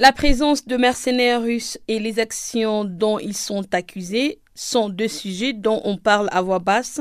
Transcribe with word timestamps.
La 0.00 0.12
présence 0.12 0.64
de 0.64 0.76
mercenaires 0.76 1.42
russes 1.42 1.76
et 1.88 1.98
les 1.98 2.20
actions 2.20 2.84
dont 2.84 3.18
ils 3.18 3.36
sont 3.36 3.64
accusés 3.74 4.38
sont 4.54 4.90
deux 4.90 5.08
sujets 5.08 5.52
dont 5.52 5.80
on 5.82 5.96
parle 5.96 6.28
à 6.30 6.40
voix 6.40 6.60
basse 6.60 7.00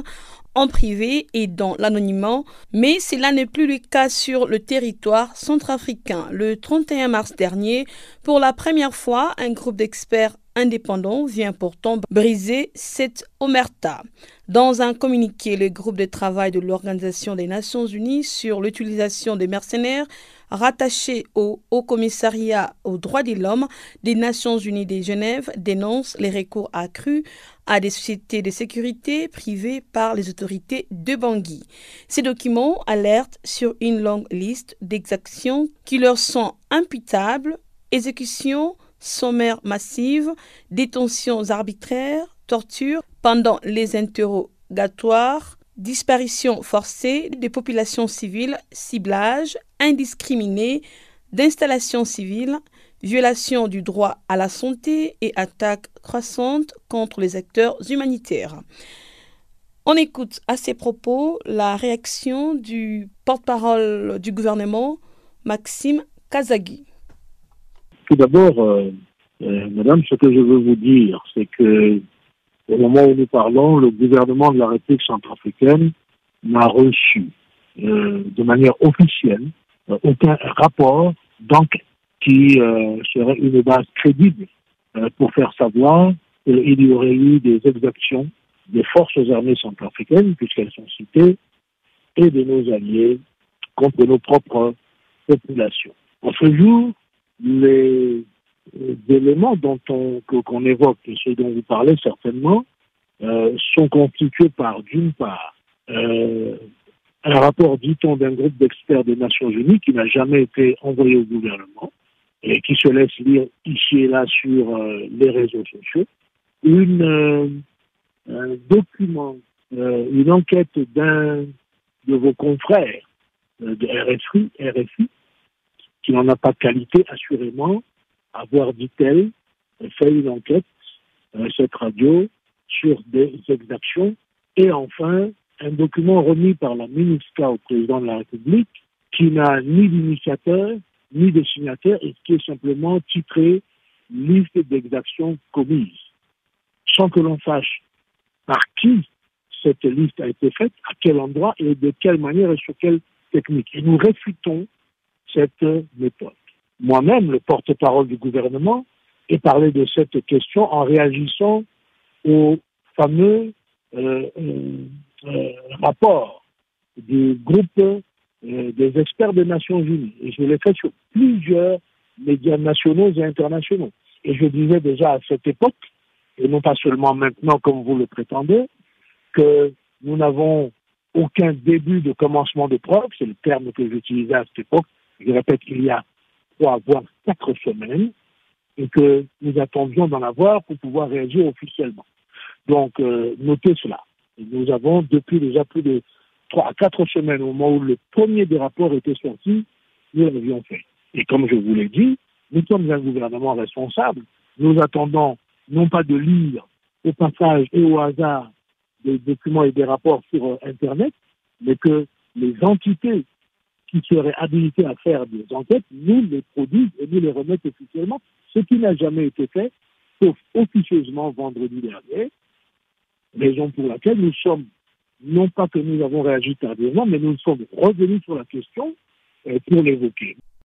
en 0.55 0.67
privé 0.67 1.28
et 1.36 1.46
dans 1.46 1.75
l'anonymat, 1.78 2.41
mais 2.73 2.99
cela 2.99 3.31
n'est 3.31 3.46
plus 3.46 3.68
le 3.68 3.78
cas 3.78 4.10
sur 4.10 4.47
le 4.47 4.57
territoire 4.57 5.38
centrafricain. 5.38 6.28
Le 6.31 6.60
31 6.60 7.10
mars 7.10 7.36
dernier, 7.36 7.85
pour 8.23 8.39
la 8.39 8.51
première 8.51 8.96
fois, 8.96 9.35
un 9.37 9.51
groupe 9.51 9.75
d'experts 9.75 10.35
indépendants 10.58 11.26
vient 11.26 11.53
pourtant 11.53 11.99
briser 12.10 12.71
cette 12.74 13.24
omerta. 13.39 14.01
Dans 14.49 14.81
un 14.81 14.94
communiqué, 14.94 15.56
le 15.56 15.69
groupe 15.69 15.97
de 15.97 16.05
travail 16.05 16.52
de 16.52 16.59
l'Organisation 16.59 17.35
des 17.35 17.48
Nations 17.48 17.85
Unies 17.85 18.23
sur 18.23 18.59
l'utilisation 18.59 19.35
des 19.35 19.48
mercenaires 19.48 20.07
rattaché 20.49 21.25
au 21.35 21.62
Haut 21.71 21.84
Commissariat 21.84 22.73
aux 22.84 22.98
droits 22.98 23.23
de 23.23 23.34
l'homme 23.34 23.67
des 24.03 24.16
Nations 24.16 24.57
Unies 24.57 24.85
de 24.85 25.02
Genève 25.02 25.52
dénonce 25.57 26.17
les 26.20 26.30
recours 26.30 26.69
accrus 26.73 27.23
à 27.66 27.80
des 27.80 27.89
sociétés 27.89 28.41
de 28.41 28.49
sécurité 28.49 29.27
privées 29.27 29.81
par 29.81 30.16
les 30.16 30.30
autorités 30.30 30.88
de 30.89 31.16
Bangui. 31.16 31.63
Ces 32.08 32.21
documents 32.21 32.81
alertent 32.88 33.39
sur 33.44 33.75
une 33.81 33.99
longue 33.99 34.27
liste 34.31 34.77
d'exactions 34.81 35.67
qui 35.83 35.97
leur 35.97 36.17
sont 36.17 36.53
imputables, 36.71 37.58
exécutions 37.91 38.75
sommaires 38.99 39.59
massives, 39.63 40.33
détentions 40.71 41.49
arbitraires, 41.49 42.35
tortures 42.47 43.01
pendant 43.21 43.59
les 43.63 43.95
interrogatoires, 43.95 45.57
disparition 45.77 46.63
forcée 46.63 47.29
des 47.29 47.49
populations 47.49 48.07
civiles, 48.07 48.57
ciblage 48.71 49.57
indiscriminé 49.79 50.81
d'installations 51.31 52.05
civiles, 52.05 52.57
violation 53.03 53.67
du 53.67 53.81
droit 53.81 54.17
à 54.27 54.38
la 54.38 54.49
santé 54.49 55.17
et 55.21 55.33
attaques 55.35 55.88
croissantes 56.02 56.73
contre 56.89 57.22
les 57.22 57.35
acteurs 57.35 57.77
humanitaires. 57.89 58.61
On 59.85 59.95
écoute 59.95 60.41
à 60.47 60.57
ces 60.57 60.73
propos 60.73 61.39
la 61.45 61.75
réaction 61.75 62.55
du 62.55 63.09
porte-parole 63.23 64.19
du 64.19 64.31
gouvernement, 64.31 64.97
Maxime 65.45 66.03
Kazagui. 66.29 66.88
Tout 68.09 68.16
d'abord, 68.16 68.59
euh, 68.63 68.91
euh, 69.41 69.69
madame, 69.69 70.02
ce 70.09 70.16
que 70.16 70.31
je 70.31 70.39
veux 70.39 70.58
vous 70.58 70.75
dire, 70.75 71.23
c'est 71.33 71.45
que 71.45 72.02
au 72.69 72.77
moment 72.77 73.05
où 73.05 73.16
nous 73.16 73.27
parlons, 73.27 73.77
le 73.77 73.89
gouvernement 73.89 74.52
de 74.52 74.59
la 74.59 74.67
République 74.67 75.03
centrafricaine 75.03 75.91
n'a 76.44 76.67
reçu 76.67 77.30
euh, 77.81 78.23
de 78.25 78.44
manière 78.44 78.73
officielle 78.81 79.50
aucun 80.03 80.38
rapport 80.58 81.13
donc 81.39 81.69
qui 82.19 82.59
serait 83.13 83.38
une 83.38 83.61
base 83.61 83.85
crédible 83.95 84.47
pour 85.17 85.31
faire 85.33 85.53
savoir 85.58 86.11
qu'il 86.44 86.81
y 86.81 86.91
aurait 86.91 87.13
eu 87.13 87.39
des 87.39 87.61
exactions 87.63 88.28
des 88.69 88.83
forces 88.83 89.17
armées 89.30 89.55
centrafricaines, 89.55 90.35
puisqu'elles 90.35 90.72
sont 90.72 90.88
citées, 90.89 91.38
et 92.17 92.30
de 92.30 92.44
nos 92.44 92.73
alliés 92.73 93.19
contre 93.75 94.05
nos 94.05 94.17
propres 94.17 94.73
populations. 95.28 95.94
En 96.22 96.31
ce 96.33 96.53
jour, 96.55 96.91
les 97.43 98.23
éléments 99.09 99.55
dont 99.55 99.80
on, 99.89 100.21
qu'on 100.21 100.66
évoque, 100.66 100.99
et 101.05 101.16
ceux 101.23 101.35
dont 101.35 101.49
vous 101.49 101.61
parlez 101.61 101.95
certainement, 102.02 102.66
euh, 103.23 103.55
sont 103.75 103.88
constitués 103.88 104.49
par, 104.49 104.83
d'une 104.83 105.13
part, 105.13 105.55
euh, 105.89 106.55
un 107.23 107.39
rapport, 107.39 107.77
dit-on, 107.77 108.16
d'un 108.16 108.31
groupe 108.31 108.57
d'experts 108.57 109.03
des 109.03 109.16
Nations 109.16 109.49
Unies 109.49 109.79
qui 109.79 109.91
n'a 109.91 110.05
jamais 110.05 110.44
été 110.44 110.75
envoyé 110.81 111.16
au 111.16 111.23
gouvernement 111.23 111.91
et 112.44 112.61
qui 112.61 112.75
se 112.75 112.89
laisse 112.89 113.16
lire 113.19 113.47
ici 113.66 113.99
et 113.99 114.07
là 114.07 114.25
sur 114.27 114.77
euh, 114.77 115.07
les 115.11 115.31
réseaux 115.31 115.63
sociaux, 115.66 116.05
une, 116.63 117.63
un 118.29 118.55
document, 118.69 119.35
une 119.72 120.31
enquête 120.31 120.79
d'un 120.95 121.45
de 122.07 122.16
vos 122.16 122.33
confrères 122.33 123.07
de 123.59 123.85
RFI, 123.85 124.50
RFI 124.59 125.09
qui 126.07 126.13
n'en 126.13 126.28
a 126.29 126.38
pas 126.38 126.53
de 126.53 126.57
qualité, 126.57 127.03
assurément, 127.09 127.84
avoir, 128.34 128.73
dit-elle, 128.73 129.31
fait 130.00 130.09
une 130.09 130.29
enquête, 130.29 130.63
euh, 131.35 131.50
cette 131.57 131.75
radio, 131.75 132.28
sur 132.69 133.03
des 133.07 133.41
exactions. 133.50 134.16
Et 134.56 134.72
enfin, 134.72 135.29
un 135.59 135.72
document 135.72 136.23
remis 136.23 136.53
par 136.53 136.75
la 136.75 136.88
MINUSCA 136.88 137.50
au 137.50 137.57
président 137.57 138.00
de 138.00 138.06
la 138.06 138.19
République 138.19 138.69
qui 139.12 139.25
n'a 139.31 139.62
ni 139.62 139.90
d'initiateur 139.90 140.78
ni 141.12 141.31
de 141.34 141.44
signataire 141.44 141.97
et 142.01 142.16
qui 142.24 142.35
est 142.35 142.45
simplement 142.45 143.01
titré 143.01 143.62
liste 144.09 144.57
d'exactions 144.57 145.38
commises, 145.51 146.00
sans 146.95 147.09
que 147.09 147.19
l'on 147.19 147.38
sache 147.39 147.81
par 148.45 148.62
qui 148.79 149.09
cette 149.62 149.84
liste 149.84 150.22
a 150.22 150.28
été 150.28 150.51
faite, 150.51 150.72
à 150.89 150.94
quel 151.01 151.19
endroit 151.19 151.53
et 151.57 151.75
de 151.75 151.91
quelle 152.00 152.18
manière 152.18 152.51
et 152.51 152.57
sur 152.57 152.75
quelle 152.79 153.01
technique. 153.34 153.68
Et 153.74 153.81
nous 153.81 153.97
réfutons 153.97 154.68
cette 155.33 155.63
méthode 155.97 156.33
moi-même, 156.79 157.31
le 157.31 157.39
porte-parole 157.39 158.07
du 158.07 158.17
gouvernement, 158.17 158.85
ai 159.29 159.39
parlé 159.39 159.71
de 159.71 159.85
cette 159.93 160.25
question 160.25 160.71
en 160.71 160.83
réagissant 160.83 161.63
au 162.25 162.57
fameux 162.95 163.53
euh, 163.95 164.29
euh, 164.38 164.85
euh, 165.25 165.49
rapport 165.81 166.43
du 166.97 167.39
groupe 167.43 168.03
des 168.43 168.99
experts 168.99 169.33
des 169.33 169.45
Nations 169.45 169.79
Unies. 169.79 170.13
Et 170.21 170.31
je 170.31 170.43
l'ai 170.43 170.57
fait 170.59 170.75
sur 170.75 170.91
plusieurs 171.11 171.79
médias 172.17 172.57
nationaux 172.57 173.11
et 173.11 173.23
internationaux. 173.23 173.91
Et 174.23 174.35
je 174.35 174.45
disais 174.45 174.79
déjà 174.79 175.13
à 175.13 175.19
cette 175.27 175.45
époque, 175.47 175.75
et 176.38 176.47
non 176.47 176.61
pas 176.61 176.75
seulement 176.75 177.13
maintenant 177.13 177.59
comme 177.59 177.83
vous 177.83 177.95
le 177.95 178.07
prétendez, 178.07 178.67
que 179.33 179.73
nous 180.03 180.17
n'avons 180.17 180.71
aucun 181.13 181.53
début 181.53 182.01
de 182.01 182.13
commencement 182.13 182.67
de 182.67 182.77
preuve, 182.77 183.09
c'est 183.17 183.25
le 183.25 183.35
terme 183.44 183.71
que 183.71 183.88
j'utilisais 183.89 184.35
à 184.35 184.45
cette 184.45 184.59
époque, 184.59 184.85
je 185.19 185.31
répète 185.31 185.61
qu'il 185.61 185.83
y 185.83 185.89
a 185.89 186.03
trois 186.59 186.79
voire 186.85 187.03
quatre 187.25 187.53
semaines 187.63 188.11
et 188.78 188.88
que 188.89 189.25
nous 189.41 189.59
attendions 189.59 190.07
d'en 190.07 190.22
avoir 190.22 190.63
pour 190.63 190.78
pouvoir 190.78 191.09
réagir 191.09 191.45
officiellement. 191.45 192.05
Donc, 192.67 193.00
euh, 193.00 193.35
notez 193.39 193.73
cela. 193.81 194.00
Nous 194.38 194.72
avons, 194.72 195.01
depuis 195.01 195.39
déjà 195.39 195.66
plus 195.66 195.81
de 195.81 196.01
trois 196.50 196.69
à 196.69 196.73
quatre 196.73 197.06
semaines, 197.07 197.41
au 197.41 197.53
moment 197.53 197.75
où 197.75 197.79
le 197.79 197.97
premier 198.11 198.45
des 198.45 198.57
rapports 198.57 198.94
était 198.94 199.16
sorti, 199.16 199.66
nous 200.13 200.25
l'avions 200.25 200.61
fait. 200.63 200.83
Et 201.13 201.25
comme 201.25 201.47
je 201.50 201.56
vous 201.56 201.73
l'ai 201.73 201.89
dit, 201.89 202.17
nous 202.51 202.63
sommes 202.67 202.89
un 202.91 203.00
gouvernement 203.00 203.56
responsable. 203.56 204.22
Nous 204.57 204.79
attendons 204.79 205.38
non 205.69 205.89
pas 205.89 206.03
de 206.03 206.16
lire 206.16 206.67
au 207.03 207.13
passage 207.13 207.67
et 207.73 207.83
au 207.83 208.00
hasard 208.00 208.51
des 209.03 209.17
documents 209.17 209.63
et 209.63 209.72
des 209.72 209.85
rapports 209.85 210.22
sur 210.29 210.45
euh, 210.45 210.57
Internet, 210.63 211.13
mais 211.61 211.75
que 211.75 212.06
les 212.35 212.56
entités 212.61 213.25
qui 213.90 214.02
seraient 214.08 214.34
habilités 214.38 214.86
à 214.86 214.96
faire 214.96 215.25
des 215.25 215.46
enquêtes 215.52 215.86
nous 215.92 216.22
les 216.30 216.42
produisent 216.53 216.92
et 217.00 217.08
nous 217.08 217.20
les 217.20 217.31
remettent 217.31 217.66
officiellement, 217.66 218.22
ce 218.53 218.59
qui 218.59 218.75
n'a 218.75 218.96
jamais 218.96 219.28
été 219.28 219.48
fait, 219.48 219.72
sauf 220.22 220.38
officieusement 220.53 221.31
vendredi 221.31 221.81
dernier, 221.81 222.31
raison 223.38 223.70
pour 223.72 223.88
laquelle 223.88 224.20
nous 224.20 224.34
sommes, 224.34 224.66
non 225.24 225.50
pas 225.50 225.68
que 225.68 225.80
nous 225.80 226.03
avons 226.03 226.22
réagi 226.22 226.56
tardivement, 226.56 227.06
mais 227.06 227.20
nous 227.20 227.38
sommes 227.38 227.66
revenus 227.72 228.22
sur 228.24 228.36
la 228.36 228.46
question 228.46 228.96
euh, 229.48 229.59
pour 229.68 229.81
l'évoquer. 229.81 230.38